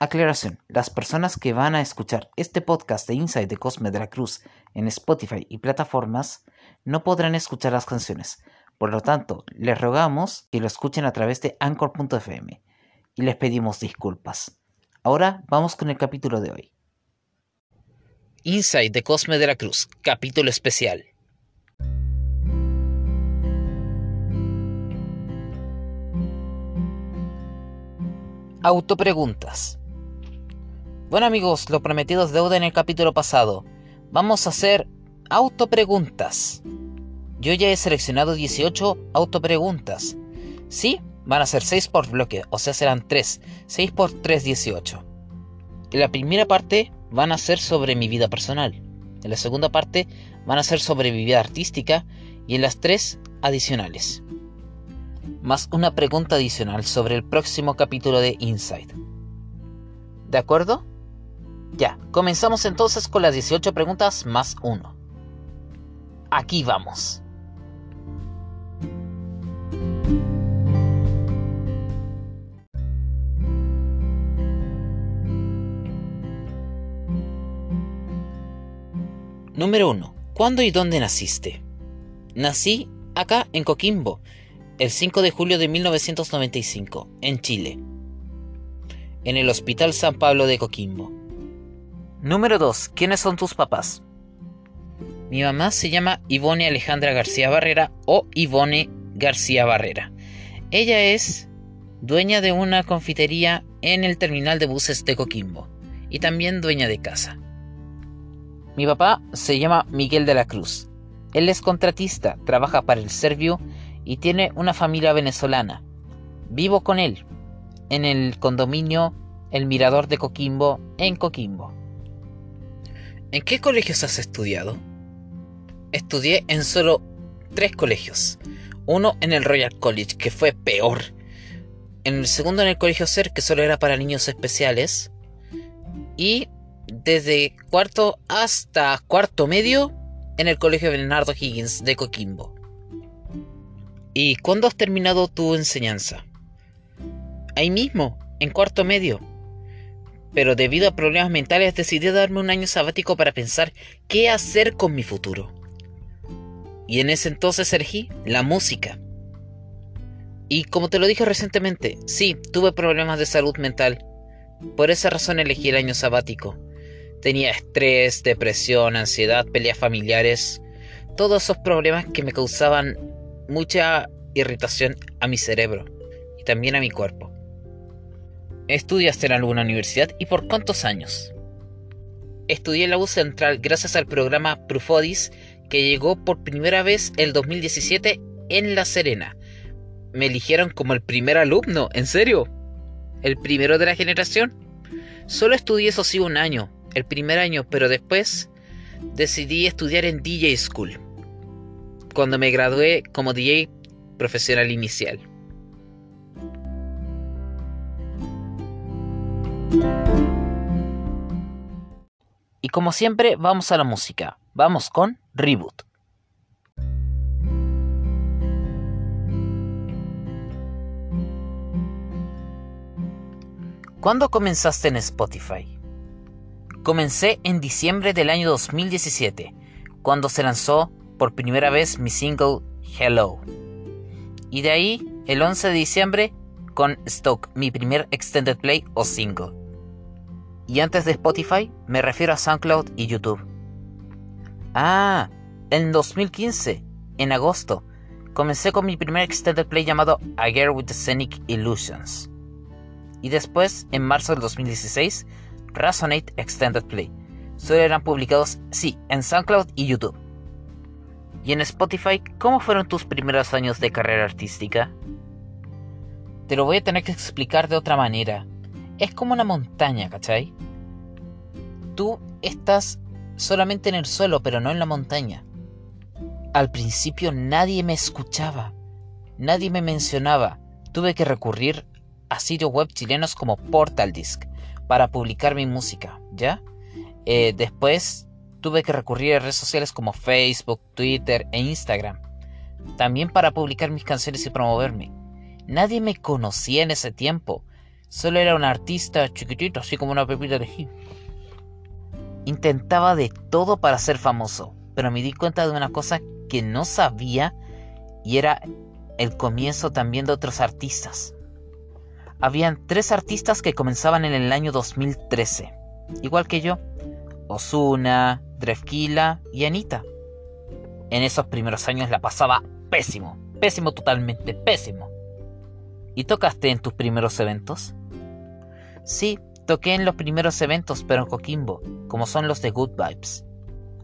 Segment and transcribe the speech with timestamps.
[0.00, 4.10] Aclaración, las personas que van a escuchar este podcast de Inside de Cosme de la
[4.10, 4.42] Cruz
[4.74, 6.44] en Spotify y plataformas
[6.84, 8.42] no podrán escuchar las canciones.
[8.76, 12.60] Por lo tanto, les rogamos que lo escuchen a través de anchor.fm
[13.14, 14.58] y les pedimos disculpas.
[15.04, 16.72] Ahora vamos con el capítulo de hoy.
[18.42, 21.04] Inside de Cosme de la Cruz, capítulo especial.
[28.60, 29.78] Autopreguntas.
[31.10, 33.64] Bueno amigos, lo prometido es deuda en el capítulo pasado.
[34.10, 34.88] Vamos a hacer
[35.30, 36.62] autopreguntas.
[37.40, 40.16] Yo ya he seleccionado 18 autopreguntas.
[40.68, 43.40] Sí, van a ser 6 por bloque, o sea serán 3.
[43.66, 45.04] 6 por 3, 18.
[45.92, 48.74] En la primera parte van a ser sobre mi vida personal.
[49.22, 50.08] En la segunda parte
[50.46, 52.04] van a ser sobre mi vida artística.
[52.46, 54.22] Y en las tres adicionales
[55.44, 58.94] más una pregunta adicional sobre el próximo capítulo de Inside.
[60.30, 60.84] ¿De acuerdo?
[61.76, 64.94] Ya, comenzamos entonces con las 18 preguntas más uno.
[66.30, 67.20] Aquí vamos.
[79.56, 80.14] Número 1.
[80.34, 81.62] ¿Cuándo y dónde naciste?
[82.36, 84.20] Nací acá en Coquimbo,
[84.78, 87.78] el 5 de julio de 1995, en Chile,
[89.24, 91.23] en el Hospital San Pablo de Coquimbo.
[92.24, 92.92] Número 2.
[92.94, 94.02] ¿Quiénes son tus papás?
[95.28, 100.10] Mi mamá se llama Ivone Alejandra García Barrera o Ivone García Barrera.
[100.70, 101.50] Ella es
[102.00, 105.68] dueña de una confitería en el terminal de buses de Coquimbo
[106.08, 107.38] y también dueña de casa.
[108.74, 110.88] Mi papá se llama Miguel de la Cruz.
[111.34, 113.60] Él es contratista, trabaja para el Servio
[114.02, 115.82] y tiene una familia venezolana.
[116.48, 117.26] Vivo con él
[117.90, 119.12] en el condominio
[119.50, 121.83] El Mirador de Coquimbo, en Coquimbo.
[123.34, 124.78] ¿En qué colegios has estudiado?
[125.90, 127.02] Estudié en solo
[127.52, 128.38] tres colegios.
[128.86, 131.02] Uno en el Royal College, que fue peor.
[132.04, 135.10] En el segundo en el Colegio Ser, que solo era para niños especiales.
[136.16, 136.46] Y
[136.86, 139.90] desde cuarto hasta cuarto medio
[140.38, 142.54] en el Colegio Bernardo Higgins de Coquimbo.
[144.14, 146.24] ¿Y cuándo has terminado tu enseñanza?
[147.56, 149.18] Ahí mismo, en cuarto medio.
[150.34, 153.72] Pero debido a problemas mentales decidí darme un año sabático para pensar
[154.08, 155.52] qué hacer con mi futuro.
[156.86, 158.98] Y en ese entonces elegí la música.
[160.48, 164.04] Y como te lo dije recientemente, sí, tuve problemas de salud mental.
[164.76, 166.58] Por esa razón elegí el año sabático.
[167.22, 170.60] Tenía estrés, depresión, ansiedad, peleas familiares,
[171.16, 172.98] todos esos problemas que me causaban
[173.48, 175.84] mucha irritación a mi cerebro
[176.38, 177.33] y también a mi cuerpo.
[178.66, 181.34] ¿Estudiaste en alguna universidad y por cuántos años?
[182.48, 185.32] Estudié en la U Central gracias al programa Prufodis
[185.68, 189.36] que llegó por primera vez el 2017 en La Serena.
[190.14, 192.48] Me eligieron como el primer alumno, ¿en serio?
[193.22, 194.54] ¿El primero de la generación?
[195.26, 198.48] Solo estudié eso sí un año, el primer año, pero después
[199.14, 200.98] decidí estudiar en DJ School
[202.14, 203.68] cuando me gradué como DJ
[204.16, 205.18] profesional inicial.
[212.60, 214.38] Y como siempre, vamos a la música.
[214.54, 215.82] Vamos con Reboot.
[224.00, 225.78] ¿Cuándo comenzaste en Spotify?
[226.82, 229.54] Comencé en diciembre del año 2017,
[230.02, 232.58] cuando se lanzó por primera vez mi single
[232.98, 233.40] Hello.
[234.50, 236.32] Y de ahí, el 11 de diciembre,
[236.74, 239.63] con Stoke, mi primer extended play o single.
[240.66, 243.44] Y antes de Spotify, me refiero a SoundCloud y YouTube.
[244.74, 245.30] Ah,
[245.70, 246.82] en 2015,
[247.18, 247.84] en agosto,
[248.32, 252.30] comencé con mi primer extended play llamado A Girl with Scenic Illusions.
[253.22, 255.26] Y después, en marzo del 2016,
[255.72, 257.10] Resonate Extended Play.
[257.56, 260.16] Solo eran publicados, sí, en SoundCloud y YouTube.
[261.44, 264.90] Y en Spotify, ¿cómo fueron tus primeros años de carrera artística?
[266.48, 268.46] Te lo voy a tener que explicar de otra manera.
[268.98, 270.52] Es como una montaña, ¿cachai?
[271.94, 272.98] Tú estás
[273.36, 275.44] solamente en el suelo, pero no en la montaña.
[276.52, 278.72] Al principio nadie me escuchaba,
[279.38, 280.58] nadie me mencionaba.
[280.92, 281.84] Tuve que recurrir
[282.28, 284.44] a sitios web chilenos como Portal Disc
[284.86, 286.62] para publicar mi música, ¿ya?
[287.26, 288.28] Eh, después
[288.60, 292.20] tuve que recurrir a redes sociales como Facebook, Twitter e Instagram,
[292.96, 295.10] también para publicar mis canciones y promoverme.
[295.66, 297.64] Nadie me conocía en ese tiempo,
[298.14, 300.88] Solo era un artista chiquitito, así como una pepita de ají.
[302.44, 306.84] Intentaba de todo para ser famoso, pero me di cuenta de una cosa que no
[306.84, 307.56] sabía
[308.24, 308.62] y era
[309.18, 311.34] el comienzo también de otros artistas.
[312.38, 315.74] Habían tres artistas que comenzaban en el año 2013,
[316.22, 316.78] igual que yo,
[317.48, 320.04] Osuna, Drefkila y Anita.
[321.10, 325.10] En esos primeros años la pasaba pésimo, pésimo totalmente, pésimo.
[326.14, 327.92] ¿Y tocaste en tus primeros eventos?
[329.04, 333.44] Sí, toqué en los primeros eventos, pero en Coquimbo, como son los de Good Vibes.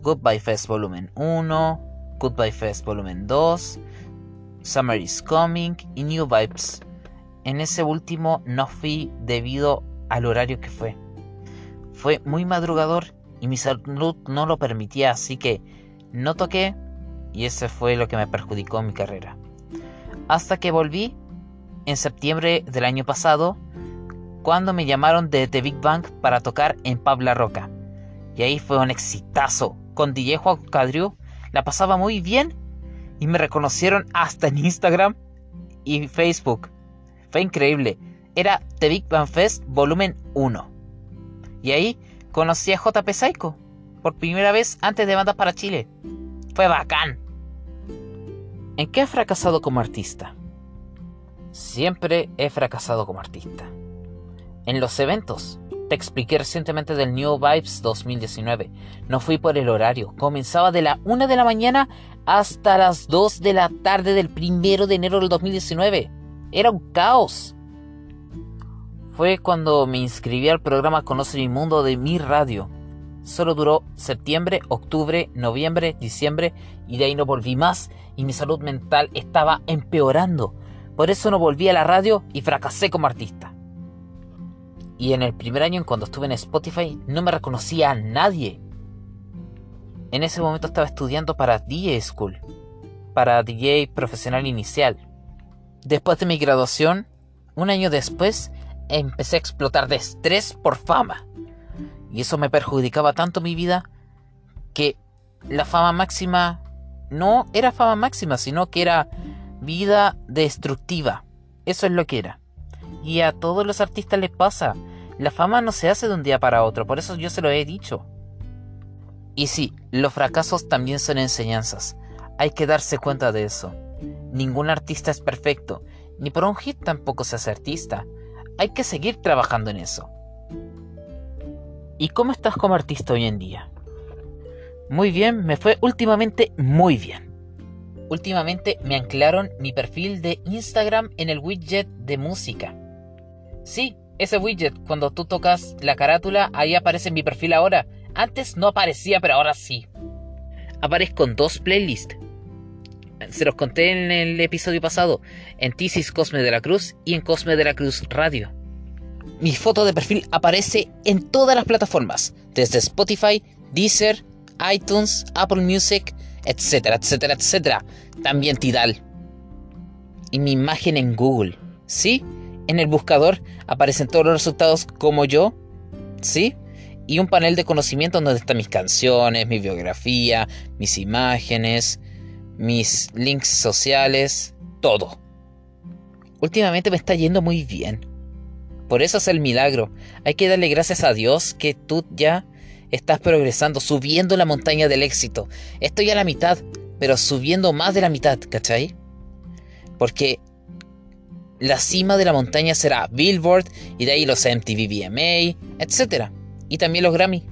[0.03, 3.81] Goodbye Fest Volumen 1, Goodbye Fest Volumen 2,
[4.61, 6.83] Summer is Coming y New Vibes.
[7.45, 10.95] En ese último no fui debido al horario que fue.
[11.95, 15.63] Fue muy madrugador y mi salud no lo permitía, así que
[16.13, 16.75] no toqué
[17.33, 19.39] y ese fue lo que me perjudicó en mi carrera.
[20.29, 21.17] Hasta que volví
[21.87, 23.57] en septiembre del año pasado,
[24.43, 27.69] cuando me llamaron de The Big Bang para tocar en Pabla Roca.
[28.37, 29.77] Y ahí fue un exitazo.
[29.95, 31.17] Con DJ Juan Cadriu
[31.53, 32.55] la pasaba muy bien
[33.19, 35.15] y me reconocieron hasta en Instagram
[35.85, 36.71] y Facebook.
[37.31, 37.99] Fue increíble.
[38.35, 40.71] Era The Big Bang Fest volumen 1.
[41.63, 41.99] Y ahí
[42.33, 43.57] conocí a JP Psycho
[44.03, 45.87] por primera vez antes de Bandas para Chile.
[46.55, 47.19] Fue bacán.
[48.77, 50.35] ¿En qué has fracasado como artista?
[51.51, 53.69] Siempre he fracasado como artista.
[54.67, 55.59] En los eventos.
[55.89, 58.71] Te expliqué recientemente del New Vibes 2019.
[59.09, 60.15] No fui por el horario.
[60.17, 61.89] Comenzaba de la 1 de la mañana
[62.27, 66.11] hasta las 2 de la tarde del 1 de enero del 2019.
[66.53, 67.57] Era un caos.
[69.13, 72.69] Fue cuando me inscribí al programa Conoce mi Mundo de mi radio.
[73.23, 76.55] Solo duró septiembre, octubre, noviembre, diciembre
[76.89, 80.55] y de ahí no volví más y mi salud mental estaba empeorando.
[80.97, 83.40] Por eso no volví a la radio y fracasé como artista.
[85.01, 88.61] Y en el primer año, cuando estuve en Spotify, no me reconocía a nadie.
[90.13, 92.39] En ese momento estaba estudiando para DJ School,
[93.15, 94.99] para DJ profesional inicial.
[95.87, 97.07] Después de mi graduación,
[97.55, 98.53] un año después,
[98.91, 101.27] empecé a explotar de estrés por fama.
[102.13, 103.89] Y eso me perjudicaba tanto mi vida
[104.75, 104.99] que
[105.49, 106.63] la fama máxima
[107.09, 109.09] no era fama máxima, sino que era
[109.63, 111.25] vida destructiva.
[111.65, 112.39] Eso es lo que era.
[113.03, 114.75] Y a todos los artistas les pasa.
[115.21, 117.51] La fama no se hace de un día para otro, por eso yo se lo
[117.51, 118.07] he dicho.
[119.35, 121.95] Y sí, los fracasos también son enseñanzas.
[122.39, 123.75] Hay que darse cuenta de eso.
[124.33, 125.85] Ningún artista es perfecto,
[126.19, 128.07] ni por un hit tampoco se hace artista.
[128.57, 130.09] Hay que seguir trabajando en eso.
[131.99, 133.69] ¿Y cómo estás como artista hoy en día?
[134.89, 137.31] Muy bien, me fue últimamente muy bien.
[138.09, 142.75] Últimamente me anclaron mi perfil de Instagram en el widget de música.
[143.65, 147.87] Sí, ese widget, cuando tú tocas la carátula, ahí aparece mi perfil ahora.
[148.15, 149.87] Antes no aparecía, pero ahora sí.
[150.83, 152.17] Aparezco en dos playlists.
[153.31, 155.23] Se los conté en el episodio pasado,
[155.57, 158.53] en Tisis Cosme de la Cruz y en Cosme de la Cruz Radio.
[159.41, 163.43] Mi foto de perfil aparece en todas las plataformas, desde Spotify,
[163.73, 164.23] Deezer,
[164.71, 166.15] iTunes, Apple Music,
[166.45, 167.85] etcétera, etcétera, etcétera.
[168.23, 169.03] También Tidal.
[170.31, 171.57] Y mi imagen en Google.
[171.87, 172.23] ¿Sí?
[172.71, 175.53] En el buscador aparecen todos los resultados como yo.
[176.23, 176.55] ¿Sí?
[177.09, 180.47] Y un panel de conocimiento donde están mis canciones, mi biografía,
[180.79, 181.99] mis imágenes,
[182.59, 185.19] mis links sociales, todo.
[186.41, 188.07] Últimamente me está yendo muy bien.
[188.89, 189.91] Por eso es el milagro.
[190.25, 192.47] Hay que darle gracias a Dios que tú ya
[192.93, 195.49] estás progresando, subiendo la montaña del éxito.
[195.81, 196.59] Estoy a la mitad,
[197.01, 198.95] pero subiendo más de la mitad, ¿cachai?
[199.99, 200.39] Porque
[201.61, 203.67] la cima de la montaña será Billboard
[203.99, 206.31] y de ahí los MTV VMA, etc.
[206.69, 207.45] Y también los Grammy.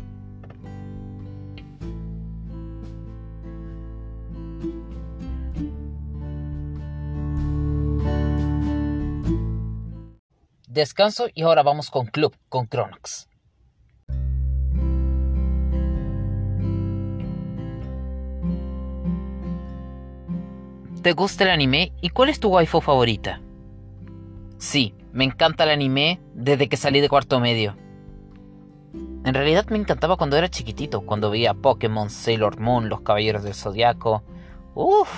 [10.66, 13.28] Descanso y ahora vamos con Club, con Cronox.
[21.02, 21.92] ¿Te gusta el anime?
[22.00, 23.40] ¿Y cuál es tu waifu favorita?
[24.58, 27.76] Sí, me encanta el anime desde que salí de cuarto medio.
[29.24, 33.54] En realidad me encantaba cuando era chiquitito, cuando veía Pokémon, Sailor Moon, Los Caballeros del
[33.54, 34.22] Zodiaco.
[34.74, 35.08] Uff.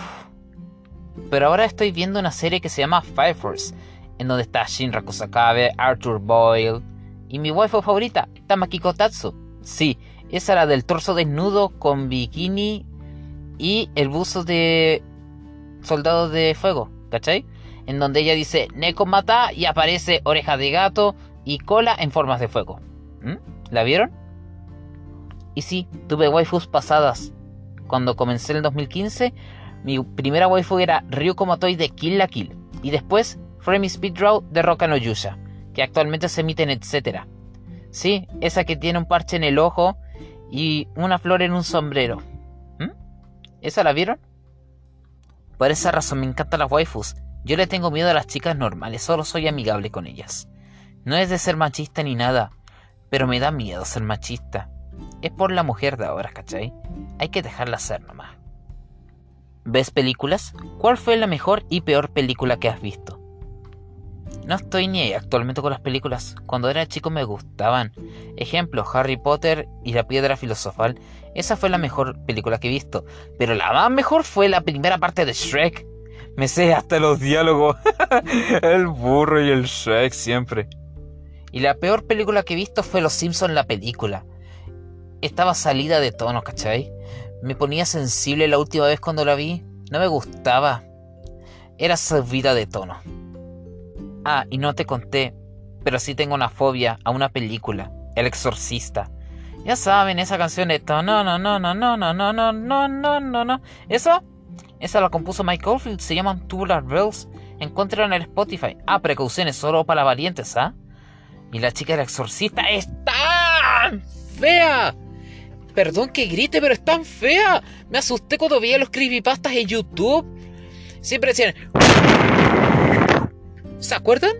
[1.31, 3.75] Pero ahora estoy viendo una serie que se llama Fire Force,
[4.19, 6.83] en donde está Shinra Kusakabe, Arthur Boyle
[7.29, 9.35] y mi waifu favorita, Tamaki Kotatsu.
[9.63, 9.99] Sí,
[10.31, 12.85] esa era del torso desnudo con bikini
[13.59, 15.03] y el buzo de
[15.83, 17.47] soldado de fuego, ¿cachai?
[17.91, 22.39] En donde ella dice Neko mata y aparece oreja de gato, y cola en formas
[22.39, 22.79] de fuego.
[23.21, 23.39] ¿Mm?
[23.73, 24.13] ¿La vieron?
[25.57, 27.33] Y sí, tuve waifus pasadas.
[27.89, 29.35] Cuando comencé en el 2015,
[29.83, 32.57] mi primera waifu era Ryuko Motoi de Kill la Kill.
[32.85, 35.37] Y después, Frame Speed Draw de Roka no Yusha,
[35.75, 37.27] que actualmente se emite en Etcétera.
[37.91, 39.97] Sí, esa que tiene un parche en el ojo
[40.49, 42.19] y una flor en un sombrero.
[42.79, 42.93] ¿Mm?
[43.63, 44.21] ¿Esa la vieron?
[45.59, 47.17] Por esa razón me encantan las waifus.
[47.45, 50.49] Yo le tengo miedo a las chicas normales, solo soy amigable con ellas.
[51.05, 52.51] No es de ser machista ni nada,
[53.09, 54.71] pero me da miedo ser machista.
[55.23, 56.73] Es por la mujer de ahora, ¿cachai?
[57.19, 58.37] Hay que dejarla ser nomás.
[59.65, 60.55] ¿Ves películas?
[60.79, 63.21] ¿Cuál fue la mejor y peor película que has visto?
[64.47, 66.35] No estoy ni ahí actualmente con las películas.
[66.47, 67.93] Cuando era chico me gustaban.
[68.37, 70.99] Ejemplo, Harry Potter y la piedra filosofal.
[71.35, 73.05] Esa fue la mejor película que he visto.
[73.39, 75.87] Pero la más mejor fue la primera parte de Shrek.
[76.37, 77.77] Me sé hasta los diálogos.
[78.63, 80.69] el burro y el Shrek siempre.
[81.53, 84.25] Y la peor película que he visto fue Los Simpsons la película.
[85.21, 86.93] Estaba salida de tono, ¿cachai?
[87.43, 89.65] Me ponía sensible la última vez cuando la vi.
[89.91, 90.85] No me gustaba.
[91.79, 92.97] Era subida de tono.
[94.25, 95.35] Ah, y no te conté,
[95.83, 99.11] pero sí tengo una fobia a una película, El Exorcista.
[99.65, 102.53] Ya saben, esa canción de no, no, no, no, no, no, no, no,
[102.89, 103.61] no, no, no.
[103.89, 104.23] ¿Eso?
[104.81, 107.29] Esa la compuso Mike Oldfield, se llaman Tubular Bells.
[107.59, 108.79] Encuentran en el Spotify.
[108.87, 110.75] Ah, precauciones solo para valientes, ¿ah?
[111.53, 114.03] Y la chica del exorcista es tan
[114.39, 114.95] fea.
[115.75, 117.63] Perdón que grite, pero es tan fea.
[117.91, 120.27] Me asusté cuando veía los creepypastas en YouTube.
[121.03, 121.55] Siempre decían...
[123.81, 124.33] ¿Se acuerdan?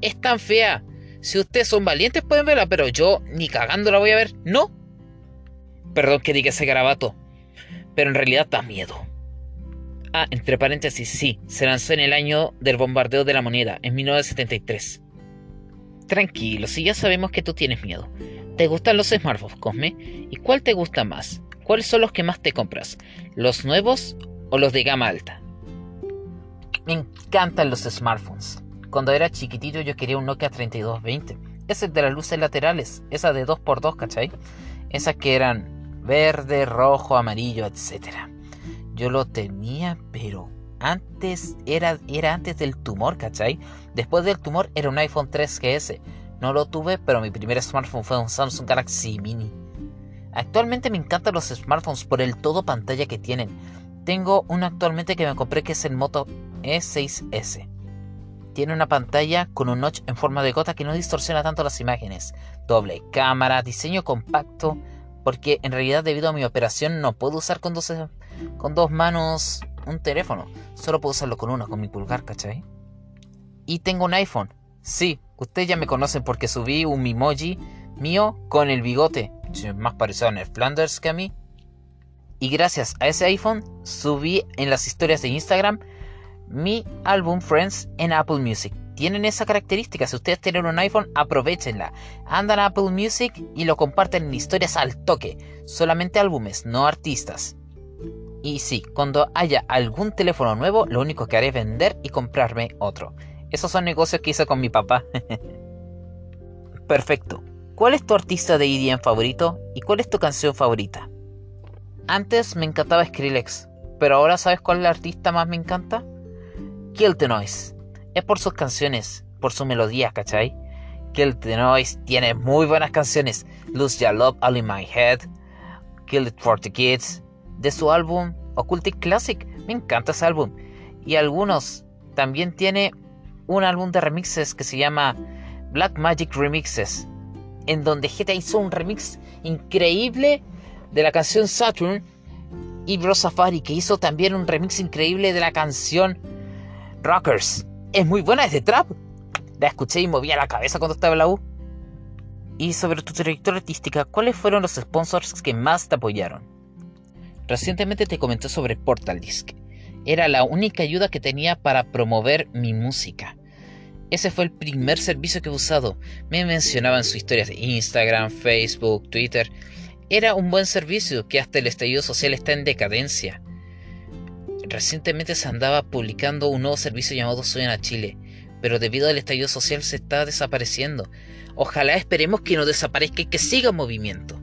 [0.00, 0.84] Es tan fea.
[1.20, 4.34] Si ustedes son valientes pueden verla, pero yo ni cagando la voy a ver.
[4.44, 4.70] No.
[5.94, 7.14] Perdón que diga ese garabato.
[7.94, 9.06] Pero en realidad da miedo.
[10.12, 13.94] Ah, entre paréntesis, sí, se lanzó en el año del bombardeo de la moneda, en
[13.96, 15.02] 1973.
[16.06, 18.08] Tranquilo, si ya sabemos que tú tienes miedo.
[18.56, 19.96] ¿Te gustan los smartphones, Cosme?
[19.98, 21.42] ¿Y cuál te gusta más?
[21.64, 22.96] ¿Cuáles son los que más te compras?
[23.34, 24.16] ¿Los nuevos
[24.50, 25.40] o los de gama alta?
[26.86, 28.62] Me encantan los smartphones.
[28.90, 31.36] Cuando era chiquitito yo quería un Nokia 3220.
[31.66, 34.30] Ese de las luces laterales, esa de 2x2, ¿cachai?
[34.90, 35.73] Esas que eran
[36.04, 38.14] verde, rojo, amarillo, etc.
[38.94, 43.58] Yo lo tenía, pero antes era, era antes del tumor, ¿cachai?
[43.94, 46.00] Después del tumor era un iPhone 3GS.
[46.40, 49.50] No lo tuve, pero mi primer smartphone fue un Samsung Galaxy Mini.
[50.32, 53.48] Actualmente me encantan los smartphones por el todo pantalla que tienen.
[54.04, 56.26] Tengo uno actualmente que me compré que es el Moto
[56.62, 57.68] E6S.
[58.52, 61.80] Tiene una pantalla con un notch en forma de gota que no distorsiona tanto las
[61.80, 62.34] imágenes.
[62.68, 64.76] Doble cámara, diseño compacto,
[65.24, 67.92] porque en realidad debido a mi operación no puedo usar con dos,
[68.58, 70.46] con dos manos un teléfono.
[70.74, 72.64] Solo puedo usarlo con una, con mi pulgar, ¿cachai?
[73.66, 74.52] Y tengo un iPhone.
[74.82, 77.58] Sí, ustedes ya me conocen porque subí un emoji
[77.96, 79.32] mío con el bigote.
[79.76, 81.32] Más parecido a Ned Flanders que a mí.
[82.38, 85.80] Y gracias a ese iPhone subí en las historias de Instagram
[86.48, 88.74] mi álbum Friends en Apple Music.
[88.94, 90.06] Tienen esa característica.
[90.06, 91.92] Si ustedes tienen un iPhone, aprovechenla.
[92.26, 95.36] Andan a Apple Music y lo comparten en historias al toque.
[95.66, 97.56] Solamente álbumes, no artistas.
[98.42, 102.76] Y sí, cuando haya algún teléfono nuevo, lo único que haré es vender y comprarme
[102.78, 103.14] otro.
[103.50, 105.04] Esos son negocios que hice con mi papá.
[106.88, 107.42] Perfecto.
[107.74, 111.08] ¿Cuál es tu artista de EDM favorito y cuál es tu canción favorita?
[112.06, 116.04] Antes me encantaba Skrillex, pero ahora ¿sabes cuál es el artista más me encanta?
[116.92, 117.73] Kill the Noise.
[118.14, 120.54] Es por sus canciones, por su melodía, ¿cachai?
[121.14, 123.44] Kill the Noise tiene muy buenas canciones.
[123.72, 125.20] Lose Your Love All in My Head,
[126.06, 127.24] Kill It for the Kids,
[127.58, 129.44] de su álbum Occultic Classic.
[129.66, 130.54] Me encanta ese álbum.
[131.04, 132.92] Y algunos también tiene
[133.48, 135.16] un álbum de remixes que se llama
[135.72, 137.08] Black Magic Remixes,
[137.66, 140.42] en donde GTA hizo un remix increíble
[140.92, 142.04] de la canción Saturn
[142.86, 146.16] y Bro Safari, que hizo también un remix increíble de la canción
[147.02, 147.66] Rockers.
[147.94, 148.90] Es muy buena, es trap.
[149.60, 151.38] La escuché y movía la cabeza cuando estaba en la U.
[152.58, 156.42] Y sobre tu trayectoria artística, ¿cuáles fueron los sponsors que más te apoyaron?
[157.46, 159.52] Recientemente te comenté sobre Portal Disc.
[160.06, 163.36] Era la única ayuda que tenía para promover mi música.
[164.10, 165.96] Ese fue el primer servicio que he usado.
[166.30, 169.52] Me mencionaban sus historias de Instagram, Facebook, Twitter.
[170.10, 173.40] Era un buen servicio que hasta el estallido social está en decadencia.
[174.68, 178.16] Recientemente se andaba publicando un nuevo servicio llamado Suena Chile,
[178.62, 181.10] pero debido al estallido social se está desapareciendo.
[181.54, 184.40] Ojalá esperemos que no desaparezca y que siga en movimiento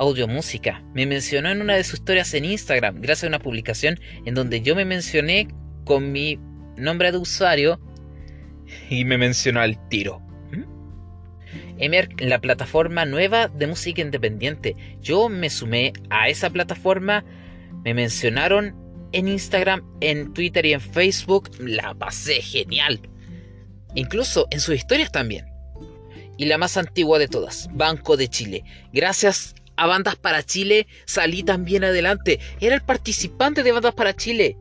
[0.00, 0.82] audio música.
[0.94, 4.62] Me mencionó en una de sus historias en Instagram, gracias a una publicación en donde
[4.62, 5.48] yo me mencioné
[5.84, 6.38] con mi
[6.76, 7.78] nombre de usuario
[8.88, 10.20] y me mencionó al tiro.
[10.52, 10.64] ¿Mm?
[11.78, 14.74] Emer, la plataforma nueva de música independiente.
[15.02, 17.24] Yo me sumé a esa plataforma,
[17.84, 18.74] me mencionaron
[19.12, 21.50] en Instagram, en Twitter y en Facebook.
[21.58, 23.00] La pasé genial.
[23.94, 25.46] Incluso en sus historias también.
[26.36, 28.64] Y la más antigua de todas, Banco de Chile.
[28.92, 32.38] Gracias a Bandas para Chile salí también adelante.
[32.60, 34.56] Era el participante de Bandas para Chile.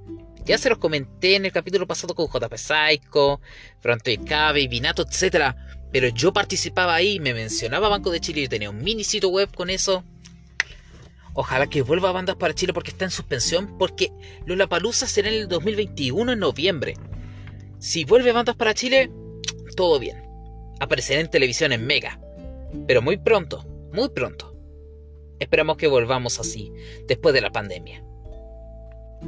[0.45, 3.39] Ya se los comenté en el capítulo pasado con JP Psycho,
[3.81, 5.53] Fronto de Cabe, Vinato, etc.
[5.91, 9.49] Pero yo participaba ahí, me mencionaba Banco de Chile, y tenía un mini sitio web
[9.53, 10.03] con eso.
[11.39, 14.11] Ojalá que vuelva a Bandas para Chile porque está en suspensión, porque
[14.67, 16.95] Palusa será en el 2021 en noviembre.
[17.77, 19.09] Si vuelve Bandas para Chile,
[19.77, 20.21] todo bien.
[20.81, 22.19] Aparecerá en televisión en Mega.
[22.87, 24.53] Pero muy pronto, muy pronto.
[25.39, 26.73] Esperamos que volvamos así,
[27.07, 28.03] después de la pandemia.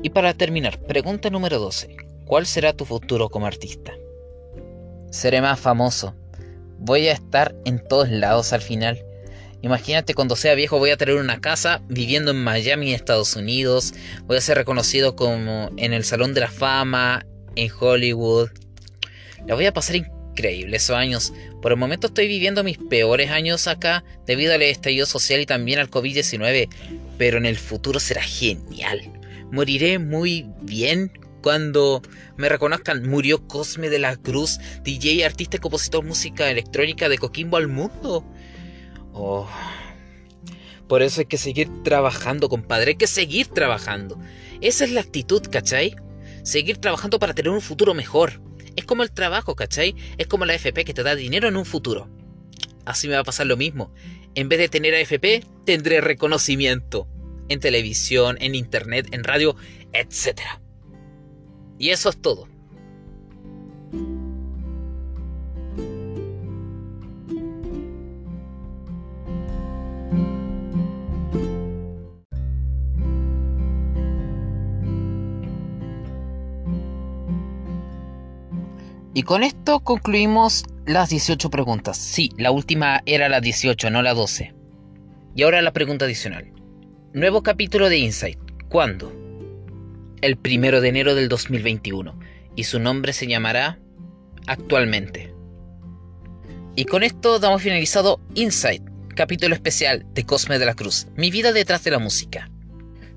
[0.04, 1.96] Y para terminar, pregunta número 12.
[2.26, 3.94] ¿Cuál será tu futuro como artista?
[5.12, 6.14] Seré más famoso.
[6.78, 9.02] Voy a estar en todos lados al final.
[9.62, 13.94] Imagínate cuando sea viejo voy a tener una casa viviendo en Miami, Estados Unidos.
[14.24, 17.26] Voy a ser reconocido como en el Salón de la Fama,
[17.56, 18.50] en Hollywood.
[19.46, 21.34] La voy a pasar increíble esos años.
[21.62, 25.80] Por el momento estoy viviendo mis peores años acá debido al estallido social y también
[25.80, 26.68] al COVID-19.
[27.18, 29.02] Pero en el futuro será genial.
[29.52, 32.02] Moriré muy bien cuando
[32.38, 33.08] me reconozcan.
[33.08, 38.26] Murió Cosme de la Cruz, DJ, artista y compositor música electrónica de Coquimbo al mundo.
[39.14, 39.48] Oh.
[40.88, 42.92] Por eso hay que seguir trabajando, compadre.
[42.92, 44.20] Hay que seguir trabajando.
[44.60, 45.96] Esa es la actitud, ¿cachai?
[46.44, 48.42] Seguir trabajando para tener un futuro mejor.
[48.76, 49.96] Es como el trabajo, ¿cachai?
[50.18, 52.10] Es como la FP que te da dinero en un futuro.
[52.86, 53.94] Así me va a pasar lo mismo.
[54.36, 57.08] En vez de tener AFP, tendré reconocimiento
[57.50, 59.56] en televisión, en internet, en radio,
[59.94, 60.42] etc.
[61.78, 62.48] Y eso es todo.
[79.22, 81.96] Y con esto concluimos las 18 preguntas.
[81.96, 84.56] Sí, la última era la 18, no la 12.
[85.36, 86.52] Y ahora la pregunta adicional.
[87.14, 88.40] Nuevo capítulo de Insight.
[88.68, 89.14] ¿Cuándo?
[90.24, 92.18] El primero de enero del 2021.
[92.56, 93.78] Y su nombre se llamará
[94.48, 95.36] Actualmente.
[96.76, 98.82] Y con esto damos finalizado Insight,
[99.16, 102.50] capítulo especial de Cosme de la Cruz, mi vida detrás de la música.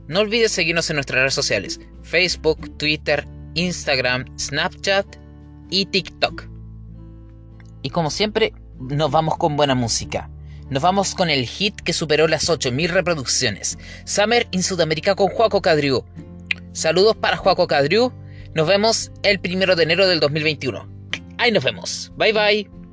[0.06, 5.23] No olvides seguirnos en nuestras redes sociales, Facebook, Twitter, Instagram, Snapchat
[5.70, 6.48] y TikTok.
[7.82, 10.30] Y como siempre, nos vamos con buena música.
[10.70, 13.78] Nos vamos con el hit que superó las 8000 reproducciones.
[14.04, 16.04] Summer in Sudamérica con Juaco Cadriu.
[16.72, 18.12] Saludos para Juaco Cadriu.
[18.54, 20.88] Nos vemos el primero de enero del 2021.
[21.38, 22.12] Ahí nos vemos.
[22.16, 22.83] Bye bye.